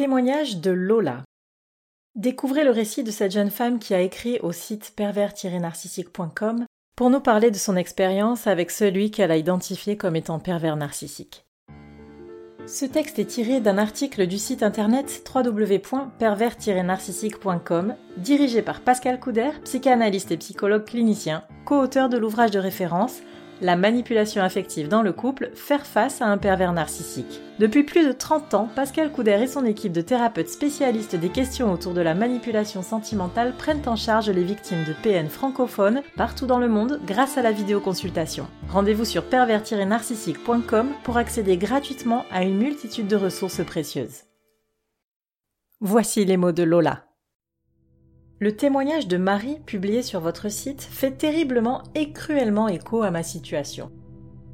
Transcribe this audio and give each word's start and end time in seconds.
Témoignage 0.00 0.62
de 0.62 0.70
Lola. 0.70 1.24
Découvrez 2.14 2.64
le 2.64 2.70
récit 2.70 3.04
de 3.04 3.10
cette 3.10 3.32
jeune 3.32 3.50
femme 3.50 3.78
qui 3.78 3.92
a 3.92 4.00
écrit 4.00 4.38
au 4.40 4.50
site 4.50 4.94
pervers-narcissique.com 4.96 6.64
pour 6.96 7.10
nous 7.10 7.20
parler 7.20 7.50
de 7.50 7.58
son 7.58 7.76
expérience 7.76 8.46
avec 8.46 8.70
celui 8.70 9.10
qu'elle 9.10 9.30
a 9.30 9.36
identifié 9.36 9.98
comme 9.98 10.16
étant 10.16 10.38
pervers 10.38 10.76
narcissique. 10.76 11.44
Ce 12.66 12.86
texte 12.86 13.18
est 13.18 13.26
tiré 13.26 13.60
d'un 13.60 13.76
article 13.76 14.26
du 14.26 14.38
site 14.38 14.62
internet 14.62 15.22
www.pervers-narcissique.com, 15.34 17.94
dirigé 18.16 18.62
par 18.62 18.80
Pascal 18.80 19.20
Couder, 19.20 19.50
psychanalyste 19.64 20.30
et 20.30 20.38
psychologue 20.38 20.86
clinicien, 20.86 21.44
co-auteur 21.66 22.08
de 22.08 22.16
l'ouvrage 22.16 22.52
de 22.52 22.58
référence 22.58 23.20
la 23.60 23.76
manipulation 23.76 24.42
affective 24.42 24.88
dans 24.88 25.02
le 25.02 25.12
couple, 25.12 25.50
faire 25.54 25.86
face 25.86 26.22
à 26.22 26.26
un 26.26 26.38
pervers 26.38 26.72
narcissique. 26.72 27.40
Depuis 27.58 27.82
plus 27.82 28.06
de 28.06 28.12
30 28.12 28.54
ans, 28.54 28.68
Pascal 28.74 29.12
Couder 29.12 29.40
et 29.42 29.46
son 29.46 29.64
équipe 29.64 29.92
de 29.92 30.00
thérapeutes 30.00 30.48
spécialistes 30.48 31.16
des 31.16 31.28
questions 31.28 31.72
autour 31.72 31.92
de 31.92 32.00
la 32.00 32.14
manipulation 32.14 32.82
sentimentale 32.82 33.54
prennent 33.56 33.86
en 33.86 33.96
charge 33.96 34.30
les 34.30 34.44
victimes 34.44 34.84
de 34.84 34.94
PN 35.02 35.28
francophones 35.28 36.02
partout 36.16 36.46
dans 36.46 36.58
le 36.58 36.68
monde 36.68 37.00
grâce 37.06 37.36
à 37.36 37.42
la 37.42 37.52
vidéoconsultation. 37.52 38.46
Rendez-vous 38.70 39.04
sur 39.04 39.24
pervers-narcissique.com 39.24 40.88
pour 41.02 41.16
accéder 41.18 41.56
gratuitement 41.56 42.24
à 42.30 42.44
une 42.44 42.56
multitude 42.56 43.08
de 43.08 43.16
ressources 43.16 43.64
précieuses. 43.64 44.24
Voici 45.80 46.24
les 46.24 46.36
mots 46.36 46.52
de 46.52 46.62
Lola. 46.62 47.09
Le 48.42 48.56
témoignage 48.56 49.06
de 49.06 49.18
Marie 49.18 49.58
publié 49.66 50.02
sur 50.02 50.20
votre 50.20 50.50
site 50.50 50.80
fait 50.80 51.10
terriblement 51.10 51.82
et 51.94 52.10
cruellement 52.10 52.68
écho 52.68 53.02
à 53.02 53.10
ma 53.10 53.22
situation. 53.22 53.90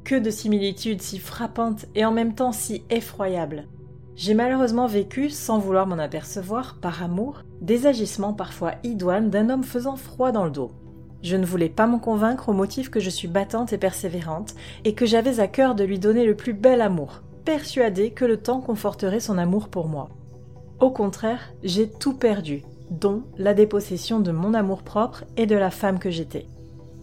Que 0.03 0.15
de 0.15 0.29
similitudes 0.29 1.01
si 1.01 1.19
frappantes 1.19 1.85
et 1.95 2.03
en 2.03 2.11
même 2.11 2.35
temps 2.35 2.51
si 2.51 2.83
effroyables. 2.89 3.65
J'ai 4.17 4.33
malheureusement 4.33 4.87
vécu, 4.87 5.29
sans 5.29 5.57
vouloir 5.57 5.87
m'en 5.87 5.99
apercevoir, 5.99 6.79
par 6.81 7.01
amour, 7.01 7.43
des 7.61 7.87
agissements 7.87 8.33
parfois 8.33 8.73
idoines 8.83 9.29
d'un 9.29 9.49
homme 9.49 9.63
faisant 9.63 9.95
froid 9.95 10.33
dans 10.33 10.43
le 10.43 10.51
dos. 10.51 10.73
Je 11.21 11.37
ne 11.37 11.45
voulais 11.45 11.69
pas 11.69 11.87
m'en 11.87 11.99
convaincre 11.99 12.49
au 12.49 12.53
motif 12.53 12.89
que 12.89 12.99
je 12.99 13.09
suis 13.09 13.29
battante 13.29 13.71
et 13.71 13.77
persévérante, 13.77 14.53
et 14.83 14.95
que 14.95 15.05
j'avais 15.05 15.39
à 15.39 15.47
cœur 15.47 15.75
de 15.75 15.85
lui 15.85 15.97
donner 15.97 16.25
le 16.25 16.35
plus 16.35 16.53
bel 16.53 16.81
amour, 16.81 17.21
persuadée 17.45 18.11
que 18.11 18.25
le 18.25 18.35
temps 18.35 18.59
conforterait 18.59 19.21
son 19.21 19.37
amour 19.37 19.69
pour 19.69 19.87
moi. 19.87 20.09
Au 20.81 20.91
contraire, 20.91 21.53
j'ai 21.63 21.89
tout 21.89 22.13
perdu, 22.13 22.63
dont 22.89 23.23
la 23.37 23.53
dépossession 23.53 24.19
de 24.19 24.31
mon 24.31 24.53
amour-propre 24.53 25.23
et 25.35 25.45
de 25.45 25.55
la 25.55 25.71
femme 25.71 25.99
que 25.99 26.09
j'étais. 26.09 26.45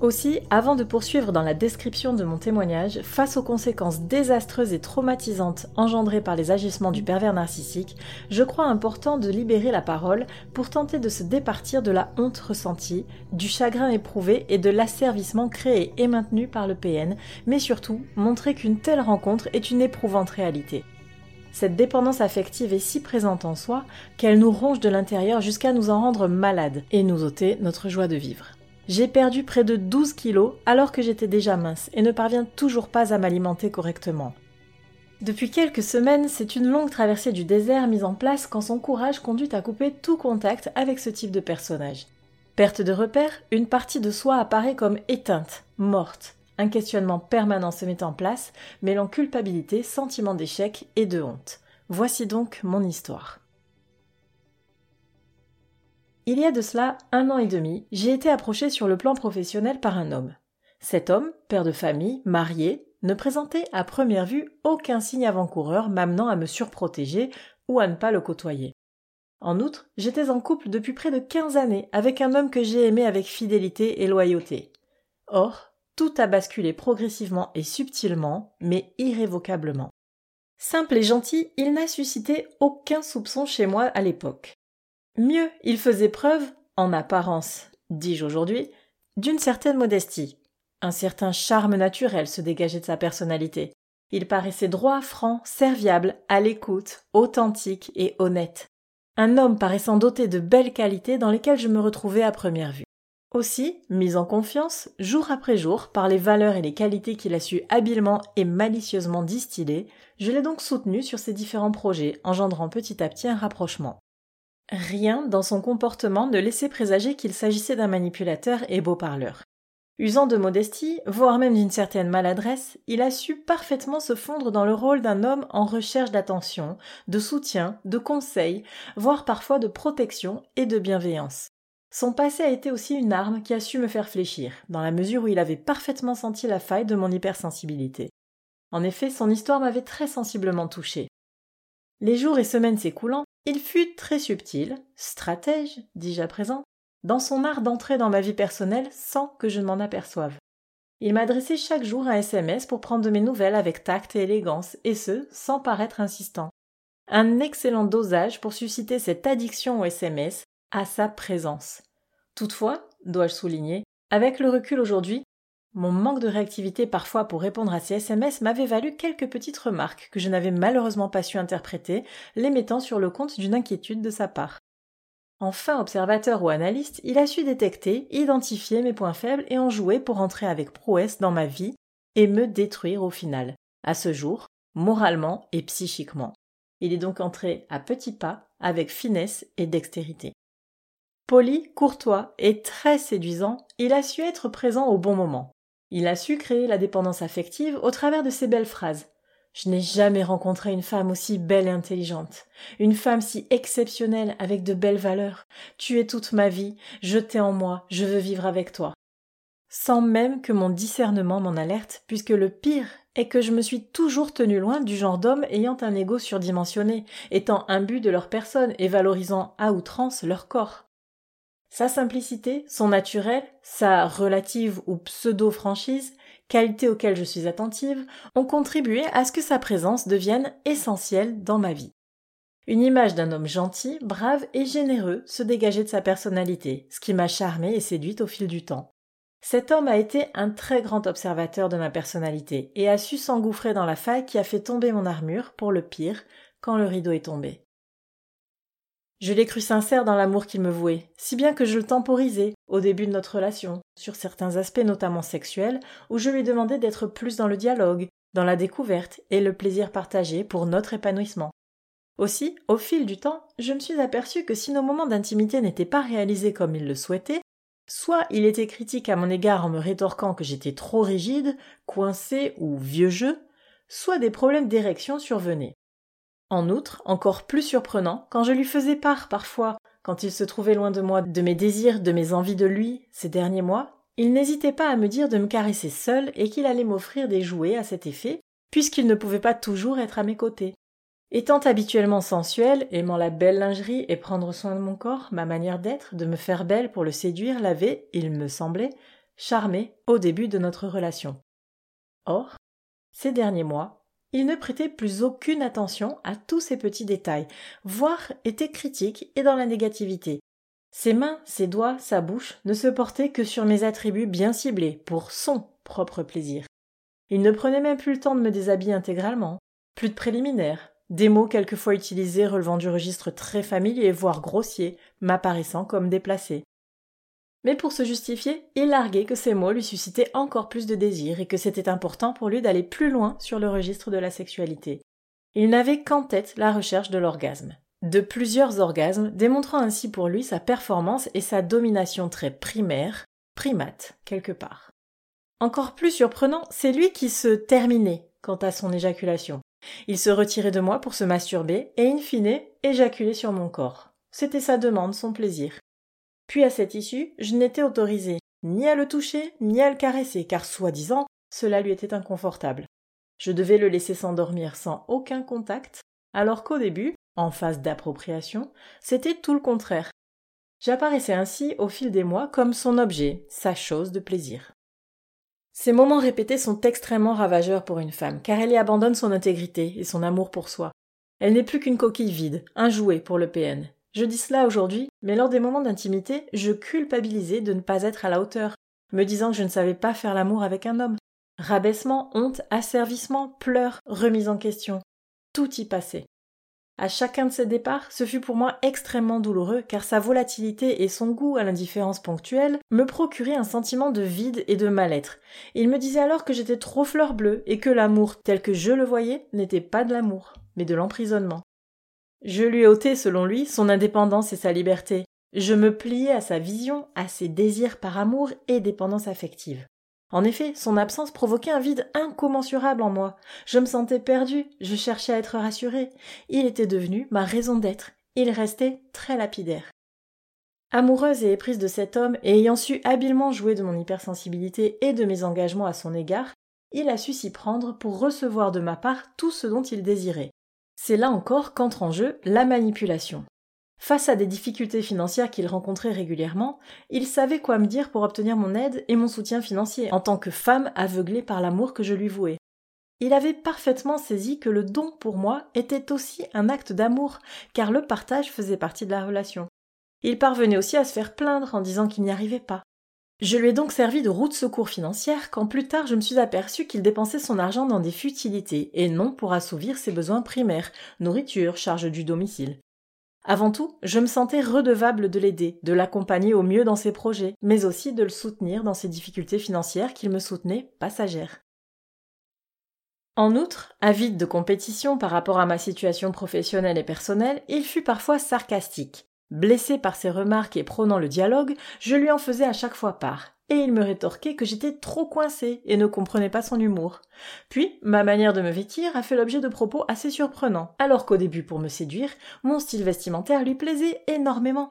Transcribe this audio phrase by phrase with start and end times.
[0.01, 4.81] Aussi, avant de poursuivre dans la description de mon témoignage, face aux conséquences désastreuses et
[4.81, 7.97] traumatisantes engendrées par les agissements du pervers narcissique,
[8.29, 12.39] je crois important de libérer la parole pour tenter de se départir de la honte
[12.39, 18.01] ressentie, du chagrin éprouvé et de l'asservissement créé et maintenu par le PN, mais surtout
[18.17, 20.85] montrer qu'une telle rencontre est une éprouvante réalité.
[21.55, 23.85] Cette dépendance affective est si présente en soi
[24.17, 28.09] qu'elle nous ronge de l'intérieur jusqu'à nous en rendre malades et nous ôter notre joie
[28.09, 28.47] de vivre.
[28.89, 32.89] J'ai perdu près de 12 kilos alors que j'étais déjà mince et ne parviens toujours
[32.89, 34.35] pas à m'alimenter correctement.
[35.21, 39.21] Depuis quelques semaines, c'est une longue traversée du désert mise en place quand son courage
[39.21, 42.09] conduit à couper tout contact avec ce type de personnage.
[42.57, 47.85] Perte de repère, une partie de soi apparaît comme éteinte, morte, un questionnement permanent se
[47.85, 51.61] met en place, mêlant culpabilité, sentiment d'échec et de honte.
[51.89, 53.41] Voici donc mon histoire.
[56.27, 59.15] Il y a de cela un an et demi, j'ai été approchée sur le plan
[59.15, 60.35] professionnel par un homme.
[60.81, 66.29] Cet homme, père de famille, marié, ne présentait à première vue aucun signe avant-coureur m'amenant
[66.29, 67.31] à me surprotéger
[67.69, 68.73] ou à ne pas le côtoyer.
[69.41, 72.87] En outre, j'étais en couple depuis près de quinze années avec un homme que j'ai
[72.87, 74.73] aimé avec fidélité et loyauté.
[75.27, 79.91] Or, tout a basculé progressivement et subtilement, mais irrévocablement.
[80.59, 84.55] Simple et gentil, il n'a suscité aucun soupçon chez moi à l'époque.
[85.19, 86.43] Mieux, il faisait preuve,
[86.77, 88.71] en apparence, dis-je aujourd'hui,
[89.17, 90.39] d'une certaine modestie.
[90.83, 93.73] Un certain charme naturel se dégageait de sa personnalité.
[94.11, 98.67] Il paraissait droit, franc, serviable, à l'écoute, authentique et honnête.
[99.17, 102.84] Un homme paraissant doté de belles qualités dans lesquelles je me retrouvais à première vue.
[103.35, 107.41] Aussi, mise en confiance, jour après jour, par les valeurs et les qualités qu'il a
[107.41, 109.89] su habilement et malicieusement distiller,
[110.21, 113.99] je l'ai donc soutenu sur ses différents projets, engendrant petit à petit un rapprochement.
[114.71, 119.43] Rien dans son comportement ne laissait présager qu'il s'agissait d'un manipulateur et beau parleur.
[119.99, 124.65] Usant de modestie, voire même d'une certaine maladresse, il a su parfaitement se fondre dans
[124.65, 126.79] le rôle d'un homme en recherche d'attention,
[127.09, 128.63] de soutien, de conseil,
[128.97, 131.54] voire parfois de protection et de bienveillance.
[131.95, 134.91] Son passé a été aussi une arme qui a su me faire fléchir, dans la
[134.91, 138.11] mesure où il avait parfaitement senti la faille de mon hypersensibilité.
[138.73, 141.07] En effet, son histoire m'avait très sensiblement touché.
[142.01, 146.65] Les jours et semaines s'écoulant, il fut très subtil, stratège, dis-je à présent,
[147.05, 150.35] dans son art d'entrer dans ma vie personnelle sans que je m'en aperçoive.
[150.99, 154.77] Il m'adressait chaque jour un SMS pour prendre de mes nouvelles avec tact et élégance,
[154.83, 156.51] et ce, sans paraître insistant.
[157.07, 160.43] Un excellent dosage pour susciter cette addiction au SMS
[160.75, 161.83] à sa présence.
[162.35, 165.23] Toutefois, dois-je souligner, avec le recul aujourd'hui,
[165.73, 170.09] mon manque de réactivité parfois pour répondre à ces SMS m'avait valu quelques petites remarques
[170.11, 172.03] que je n'avais malheureusement pas su interpréter,
[172.35, 174.59] les mettant sur le compte d'une inquiétude de sa part.
[175.39, 180.01] Enfin observateur ou analyste, il a su détecter, identifier mes points faibles et en jouer
[180.01, 181.77] pour entrer avec prouesse dans ma vie
[182.17, 183.55] et me détruire au final,
[183.85, 186.33] à ce jour, moralement et psychiquement.
[186.81, 190.33] Il est donc entré à petits pas, avec finesse et dextérité.
[191.27, 195.53] Poli, courtois et très séduisant, il a su être présent au bon moment.
[195.91, 199.07] Il a su créer la dépendance affective au travers de ses belles phrases.
[199.55, 202.47] Je n'ai jamais rencontré une femme aussi belle et intelligente,
[202.79, 205.47] une femme si exceptionnelle avec de belles valeurs.
[205.79, 208.93] Tu es toute ma vie, je t'ai en moi, je veux vivre avec toi.
[209.69, 212.87] sans même que mon discernement m'en alerte, puisque le pire
[213.17, 217.05] est que je me suis toujours tenu loin du genre d'hommes ayant un ego surdimensionné,
[217.31, 220.85] étant imbu de leur personne et valorisant à outrance leur corps.
[221.77, 226.17] Sa simplicité, son naturel, sa relative ou pseudo-franchise,
[226.47, 228.07] qualité auxquelles je suis attentive,
[228.37, 231.93] ont contribué à ce que sa présence devienne essentielle dans ma vie.
[232.69, 237.13] Une image d'un homme gentil, brave et généreux se dégageait de sa personnalité, ce qui
[237.13, 238.93] m'a charmée et séduite au fil du temps.
[239.41, 243.75] Cet homme a été un très grand observateur de ma personnalité et a su s'engouffrer
[243.75, 246.23] dans la faille qui a fait tomber mon armure, pour le pire,
[246.61, 247.64] quand le rideau est tombé.
[249.21, 252.55] Je l'ai cru sincère dans l'amour qu'il me vouait, si bien que je le temporisais,
[252.67, 255.81] au début de notre relation, sur certains aspects notamment sexuels,
[256.11, 259.93] où je lui demandais d'être plus dans le dialogue, dans la découverte et le plaisir
[259.93, 261.51] partagé pour notre épanouissement.
[262.19, 265.85] Aussi, au fil du temps, je me suis aperçu que si nos moments d'intimité n'étaient
[265.85, 267.41] pas réalisés comme il le souhaitait,
[267.87, 272.55] Soit il était critique à mon égard en me rétorquant que j'étais trop rigide, coincé
[272.57, 273.39] ou vieux jeu,
[273.89, 275.77] soit des problèmes d'érection survenaient.
[276.51, 280.75] En outre, encore plus surprenant, quand je lui faisais part parfois, quand il se trouvait
[280.75, 284.33] loin de moi, de mes désirs, de mes envies de lui, ces derniers mois, il
[284.33, 287.77] n'hésitait pas à me dire de me caresser seul et qu'il allait m'offrir des jouets
[287.77, 290.75] à cet effet, puisqu'il ne pouvait pas toujours être à mes côtés.
[291.31, 295.81] Étant habituellement sensuel, aimant la belle lingerie et prendre soin de mon corps, ma manière
[295.81, 298.91] d'être, de me faire belle pour le séduire l'avait, il me semblait,
[299.37, 301.37] charmé au début de notre relation.
[302.27, 302.57] Or,
[303.11, 304.04] ces derniers mois,
[304.35, 307.47] il ne prêtait plus aucune attention à tous ces petits détails,
[307.85, 310.41] voire était critique et dans la négativité.
[310.91, 315.01] Ses mains, ses doigts, sa bouche ne se portaient que sur mes attributs bien ciblés,
[315.07, 316.67] pour son propre plaisir.
[317.31, 319.59] Il ne prenait même plus le temps de me déshabiller intégralement,
[319.95, 325.85] plus de préliminaires, des mots quelquefois utilisés relevant du registre très familier, voire grossier, m'apparaissant
[325.85, 326.65] comme déplacés.
[327.65, 331.41] Mais pour se justifier, il larguait que ces mots lui suscitaient encore plus de désir
[331.41, 335.01] et que c'était important pour lui d'aller plus loin sur le registre de la sexualité.
[335.55, 337.77] Il n'avait qu'en tête la recherche de l'orgasme.
[338.03, 343.25] De plusieurs orgasmes, démontrant ainsi pour lui sa performance et sa domination très primaire,
[343.55, 344.91] primate, quelque part.
[345.61, 349.63] Encore plus surprenant, c'est lui qui se terminait quant à son éjaculation.
[350.07, 354.11] Il se retirait de moi pour se masturber et, in fine, éjaculer sur mon corps.
[354.33, 355.79] C'était sa demande, son plaisir.
[356.47, 360.47] Puis à cette issue, je n'étais autorisé ni à le toucher, ni à le caresser,
[360.47, 362.87] car soi-disant, cela lui était inconfortable.
[363.39, 366.01] Je devais le laisser s'endormir sans aucun contact,
[366.33, 370.11] alors qu'au début, en phase d'appropriation, c'était tout le contraire.
[370.81, 374.73] J'apparaissais ainsi au fil des mois comme son objet, sa chose de plaisir.
[375.73, 379.99] Ces moments répétés sont extrêmement ravageurs pour une femme, car elle y abandonne son intégrité
[379.99, 380.93] et son amour pour soi.
[381.41, 383.89] Elle n'est plus qu'une coquille vide, un jouet pour le PN.
[384.15, 388.25] Je dis cela aujourd'hui, mais lors des moments d'intimité, je culpabilisais de ne pas être
[388.25, 388.77] à la hauteur,
[389.13, 391.17] me disant que je ne savais pas faire l'amour avec un homme.
[391.59, 395.01] Rabaissement, honte, asservissement, pleurs, remise en question.
[395.53, 396.27] Tout y passait.
[396.97, 401.09] À chacun de ces départs, ce fut pour moi extrêmement douloureux car sa volatilité et
[401.09, 405.39] son goût à l'indifférence ponctuelle me procuraient un sentiment de vide et de mal-être.
[405.75, 408.93] Il me disait alors que j'étais trop fleur bleue et que l'amour tel que je
[408.93, 411.63] le voyais n'était pas de l'amour, mais de l'emprisonnement.
[412.45, 415.25] Je lui ôtais, selon lui, son indépendance et sa liberté.
[415.55, 419.87] Je me pliais à sa vision, à ses désirs par amour et dépendance affective.
[420.31, 423.37] En effet, son absence provoquait un vide incommensurable en moi.
[423.67, 426.11] Je me sentais perdue, je cherchais à être rassurée.
[426.49, 428.11] Il était devenu ma raison d'être.
[428.37, 429.91] Il restait très lapidaire.
[430.91, 435.13] Amoureuse et éprise de cet homme, et ayant su habilement jouer de mon hypersensibilité et
[435.13, 436.53] de mes engagements à son égard,
[436.93, 440.51] il a su s'y prendre pour recevoir de ma part tout ce dont il désirait.
[441.07, 443.45] C'est là encore qu'entre en jeu la manipulation.
[444.01, 446.79] Face à des difficultés financières qu'il rencontrait régulièrement,
[447.11, 450.39] il savait quoi me dire pour obtenir mon aide et mon soutien financier, en tant
[450.39, 452.57] que femme aveuglée par l'amour que je lui vouais.
[453.21, 457.39] Il avait parfaitement saisi que le don pour moi était aussi un acte d'amour,
[457.75, 459.69] car le partage faisait partie de la relation.
[460.23, 462.83] Il parvenait aussi à se faire plaindre en disant qu'il n'y arrivait pas.
[463.45, 466.23] Je lui ai donc servi de roue de secours financière quand plus tard je me
[466.23, 470.41] suis aperçu qu'il dépensait son argent dans des futilités et non pour assouvir ses besoins
[470.41, 472.79] primaires, nourriture, charge du domicile.
[473.45, 477.55] Avant tout, je me sentais redevable de l'aider, de l'accompagner au mieux dans ses projets,
[477.61, 481.61] mais aussi de le soutenir dans ses difficultés financières qu'il me soutenait passagères.
[483.37, 488.05] En outre, avide de compétition par rapport à ma situation professionnelle et personnelle, il fut
[488.05, 489.29] parfois sarcastique.
[489.51, 493.19] Blessé par ses remarques et prônant le dialogue, je lui en faisais à chaque fois
[493.19, 497.21] part, et il me rétorquait que j'étais trop coincé et ne comprenais pas son humour.
[497.69, 501.37] Puis, ma manière de me vêtir a fait l'objet de propos assez surprenants, alors qu'au
[501.37, 502.31] début, pour me séduire,
[502.63, 504.91] mon style vestimentaire lui plaisait énormément.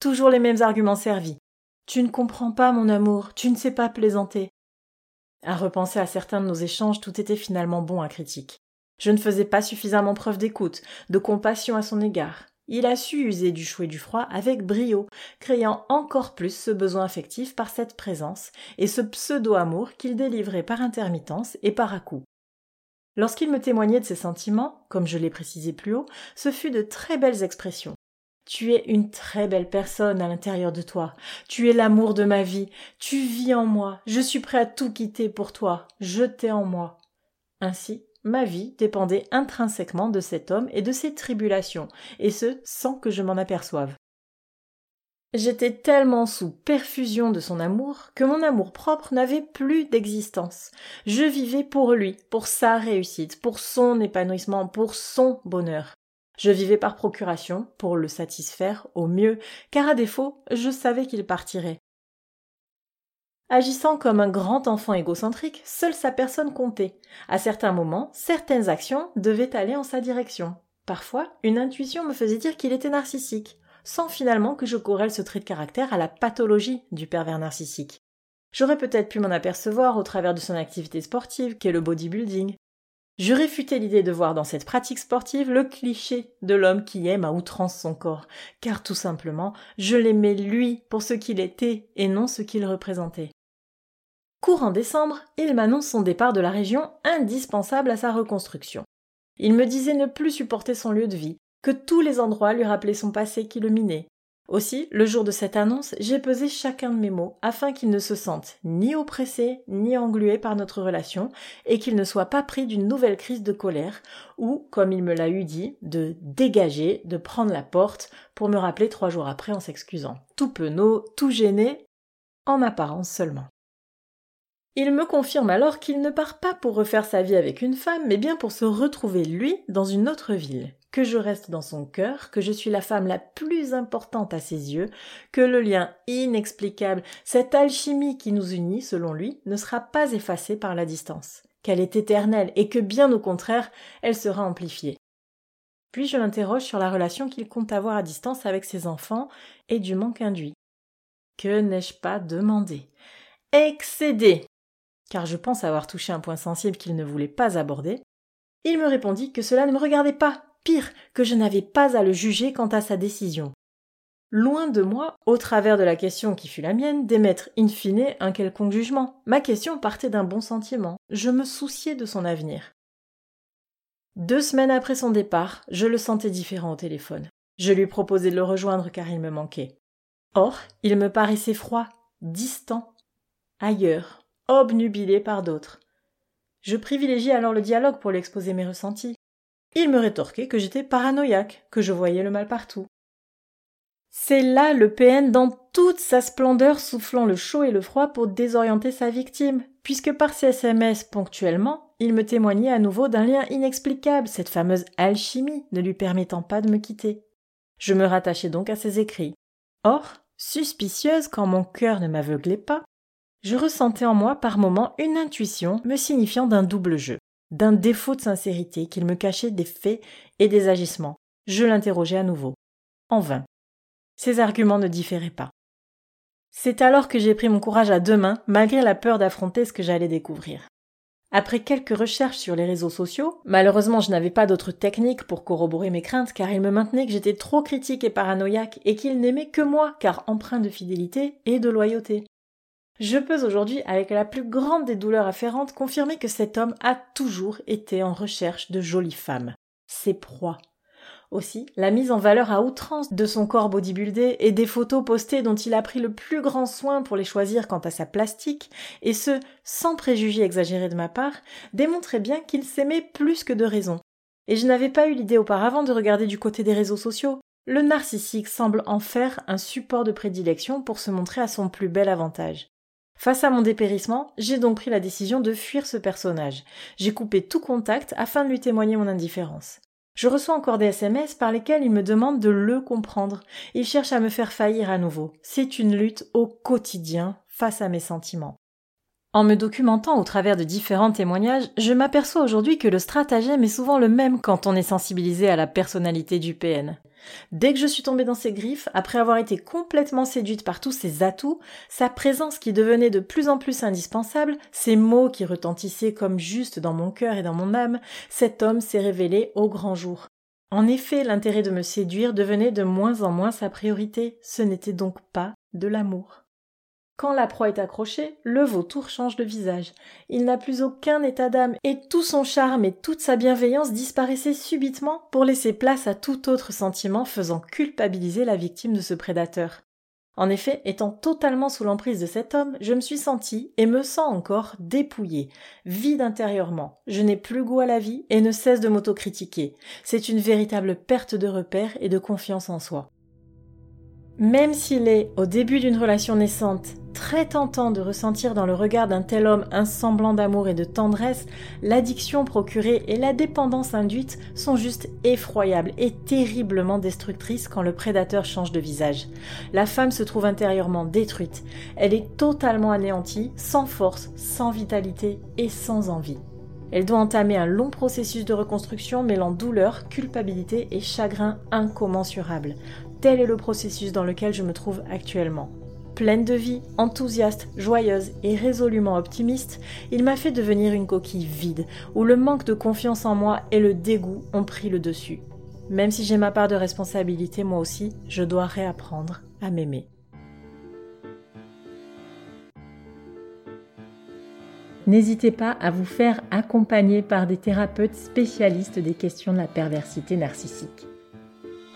[0.00, 1.38] Toujours les mêmes arguments servis.
[1.86, 4.50] Tu ne comprends pas mon amour, tu ne sais pas plaisanter.
[5.44, 8.58] À repenser à certains de nos échanges, tout était finalement bon à critique.
[8.98, 12.47] Je ne faisais pas suffisamment preuve d'écoute, de compassion à son égard.
[12.68, 15.08] Il a su user du chaud et du froid avec brio,
[15.40, 20.82] créant encore plus ce besoin affectif par cette présence et ce pseudo-amour qu'il délivrait par
[20.82, 22.24] intermittence et par à-coups.
[23.16, 26.06] Lorsqu'il me témoignait de ses sentiments, comme je l'ai précisé plus haut,
[26.36, 27.94] ce fut de très belles expressions.
[28.44, 31.14] Tu es une très belle personne à l'intérieur de toi.
[31.48, 32.70] Tu es l'amour de ma vie.
[32.98, 34.00] Tu vis en moi.
[34.06, 35.88] Je suis prêt à tout quitter pour toi.
[36.00, 36.96] Je t'ai en moi.
[37.60, 42.94] Ainsi, ma vie dépendait intrinsèquement de cet homme et de ses tribulations, et ce sans
[42.94, 43.94] que je m'en aperçoive.
[45.34, 50.70] J'étais tellement sous perfusion de son amour que mon amour propre n'avait plus d'existence.
[51.06, 55.94] Je vivais pour lui, pour sa réussite, pour son épanouissement, pour son bonheur.
[56.38, 59.38] Je vivais par procuration, pour le satisfaire au mieux,
[59.70, 61.78] car à défaut, je savais qu'il partirait.
[63.50, 66.98] Agissant comme un grand enfant égocentrique, seule sa personne comptait.
[67.28, 70.54] À certains moments, certaines actions devaient aller en sa direction.
[70.84, 75.22] Parfois, une intuition me faisait dire qu'il était narcissique, sans finalement que je corrèle ce
[75.22, 78.02] trait de caractère à la pathologie du pervers narcissique.
[78.52, 82.54] J'aurais peut-être pu m'en apercevoir au travers de son activité sportive, qu'est le bodybuilding.
[83.18, 87.24] Je réfutais l'idée de voir dans cette pratique sportive le cliché de l'homme qui aime
[87.24, 88.28] à outrance son corps,
[88.60, 93.30] car tout simplement, je l'aimais lui pour ce qu'il était et non ce qu'il représentait.
[94.48, 98.82] Courant décembre, il m'annonce son départ de la région indispensable à sa reconstruction.
[99.36, 102.64] Il me disait ne plus supporter son lieu de vie, que tous les endroits lui
[102.64, 104.08] rappelaient son passé qui le minait.
[104.48, 107.98] Aussi, le jour de cette annonce, j'ai pesé chacun de mes mots afin qu'il ne
[107.98, 111.28] se sente ni oppressé ni englué par notre relation
[111.66, 114.00] et qu'il ne soit pas pris d'une nouvelle crise de colère
[114.38, 118.56] ou, comme il me l'a eu dit, de dégager, de prendre la porte pour me
[118.56, 120.16] rappeler trois jours après en s'excusant.
[120.36, 121.84] Tout penaud, tout gêné,
[122.46, 123.44] en apparence seulement.
[124.80, 128.02] Il me confirme alors qu'il ne part pas pour refaire sa vie avec une femme,
[128.06, 131.84] mais bien pour se retrouver lui dans une autre ville, que je reste dans son
[131.84, 134.88] cœur, que je suis la femme la plus importante à ses yeux,
[135.32, 140.56] que le lien inexplicable, cette alchimie qui nous unit, selon lui, ne sera pas effacé
[140.56, 144.96] par la distance, qu'elle est éternelle et que bien au contraire, elle sera amplifiée.
[145.90, 149.28] Puis je l'interroge sur la relation qu'il compte avoir à distance avec ses enfants
[149.68, 150.54] et du manque induit.
[151.36, 152.88] Que n'ai-je pas demandé?
[153.50, 154.46] Excédé
[155.10, 158.02] car je pense avoir touché un point sensible qu'il ne voulait pas aborder,
[158.64, 162.02] il me répondit que cela ne me regardait pas, pire, que je n'avais pas à
[162.02, 163.52] le juger quant à sa décision.
[164.30, 168.14] Loin de moi, au travers de la question qui fut la mienne, d'émettre in fine
[168.20, 169.22] un quelconque jugement.
[169.24, 170.98] Ma question partait d'un bon sentiment.
[171.08, 172.72] Je me souciais de son avenir.
[174.16, 177.28] Deux semaines après son départ, je le sentais différent au téléphone.
[177.58, 179.78] Je lui proposai de le rejoindre car il me manquait.
[180.34, 181.86] Or, il me paraissait froid,
[182.20, 182.92] distant,
[183.60, 185.80] ailleurs, obnubilé par d'autres.
[186.62, 189.14] Je privilégiai alors le dialogue pour lui exposer mes ressentis.
[189.74, 192.86] Il me rétorquait que j'étais paranoïaque, que je voyais le mal partout.
[194.10, 198.26] C'est là le PN dans toute sa splendeur soufflant le chaud et le froid pour
[198.26, 203.44] désorienter sa victime, puisque par ses SMS ponctuellement, il me témoignait à nouveau d'un lien
[203.50, 207.24] inexplicable, cette fameuse alchimie ne lui permettant pas de me quitter.
[207.78, 209.34] Je me rattachai donc à ses écrits.
[209.84, 212.82] Or, suspicieuse quand mon cœur ne m'aveuglait pas,
[213.42, 217.18] je ressentais en moi par moments une intuition me signifiant d'un double jeu,
[217.50, 220.02] d'un défaut de sincérité qu'il me cachait des faits
[220.38, 221.16] et des agissements.
[221.46, 222.54] Je l'interrogeai à nouveau.
[223.10, 223.44] En vain.
[224.16, 225.50] Ses arguments ne différaient pas.
[226.50, 229.72] C'est alors que j'ai pris mon courage à deux mains, malgré la peur d'affronter ce
[229.72, 230.66] que j'allais découvrir.
[231.30, 235.90] Après quelques recherches sur les réseaux sociaux, malheureusement je n'avais pas d'autres techniques pour corroborer
[235.90, 239.50] mes craintes car il me maintenait que j'étais trop critique et paranoïaque et qu'il n'aimait
[239.50, 242.24] que moi car empreint de fidélité et de loyauté.
[243.00, 246.96] Je peux aujourd'hui, avec la plus grande des douleurs afférentes, confirmer que cet homme a
[246.96, 249.54] toujours été en recherche de jolies femmes,
[249.86, 250.58] ses proies.
[251.30, 255.42] Aussi, la mise en valeur à outrance de son corps bodybuildé et des photos postées
[255.42, 258.70] dont il a pris le plus grand soin pour les choisir quant à sa plastique,
[259.02, 261.34] et ce, sans préjugés exagérés de ma part,
[261.74, 264.00] démontrait bien qu'il s'aimait plus que de raison.
[264.48, 267.38] Et je n'avais pas eu l'idée auparavant de regarder du côté des réseaux sociaux.
[267.66, 271.88] Le narcissique semble en faire un support de prédilection pour se montrer à son plus
[271.88, 272.70] bel avantage.
[273.18, 276.62] Face à mon dépérissement, j'ai donc pris la décision de fuir ce personnage.
[276.96, 279.80] J'ai coupé tout contact afin de lui témoigner mon indifférence.
[280.14, 283.40] Je reçois encore des SMS par lesquels il me demande de le comprendre.
[283.74, 285.32] Il cherche à me faire faillir à nouveau.
[285.42, 288.56] C'est une lutte au quotidien face à mes sentiments.
[289.34, 293.68] En me documentant au travers de différents témoignages, je m'aperçois aujourd'hui que le stratagème est
[293.68, 296.96] souvent le même quand on est sensibilisé à la personnalité du PN.
[297.52, 300.92] Dès que je suis tombée dans ses griffes, après avoir été complètement séduite par tous
[300.92, 306.14] ses atouts, sa présence qui devenait de plus en plus indispensable, ses mots qui retentissaient
[306.14, 309.94] comme juste dans mon cœur et dans mon âme, cet homme s'est révélé au grand
[309.94, 310.28] jour.
[310.70, 314.94] En effet, l'intérêt de me séduire devenait de moins en moins sa priorité, ce n'était
[314.94, 316.44] donc pas de l'amour.
[317.18, 319.92] Quand la proie est accrochée, le vautour change de visage.
[320.28, 324.54] Il n'a plus aucun état d'âme et tout son charme et toute sa bienveillance disparaissaient
[324.54, 329.82] subitement pour laisser place à tout autre sentiment faisant culpabiliser la victime de ce prédateur.
[330.36, 334.04] En effet, étant totalement sous l'emprise de cet homme, je me suis sentie et me
[334.04, 335.48] sens encore dépouillée,
[335.86, 337.00] vide intérieurement.
[337.08, 339.74] Je n'ai plus goût à la vie et ne cesse de m'autocritiquer.
[340.04, 343.10] C'est une véritable perte de repère et de confiance en soi.
[344.38, 349.08] Même s'il est, au début d'une relation naissante, très tentant de ressentir dans le regard
[349.08, 351.46] d'un tel homme un semblant d'amour et de tendresse,
[351.82, 358.44] l'addiction procurée et la dépendance induite sont juste effroyables et terriblement destructrices quand le prédateur
[358.44, 359.26] change de visage.
[359.72, 361.64] La femme se trouve intérieurement détruite.
[361.96, 366.38] Elle est totalement anéantie, sans force, sans vitalité et sans envie.
[366.90, 372.76] Elle doit entamer un long processus de reconstruction mêlant douleur, culpabilité et chagrin incommensurable.
[373.20, 375.70] Tel est le processus dans lequel je me trouve actuellement.
[376.14, 379.80] Pleine de vie, enthousiaste, joyeuse et résolument optimiste,
[380.12, 383.80] il m'a fait devenir une coquille vide, où le manque de confiance en moi et
[383.80, 385.40] le dégoût ont pris le dessus.
[385.90, 390.06] Même si j'ai ma part de responsabilité moi aussi, je dois réapprendre à m'aimer.
[395.08, 400.36] N'hésitez pas à vous faire accompagner par des thérapeutes spécialistes des questions de la perversité
[400.36, 401.06] narcissique.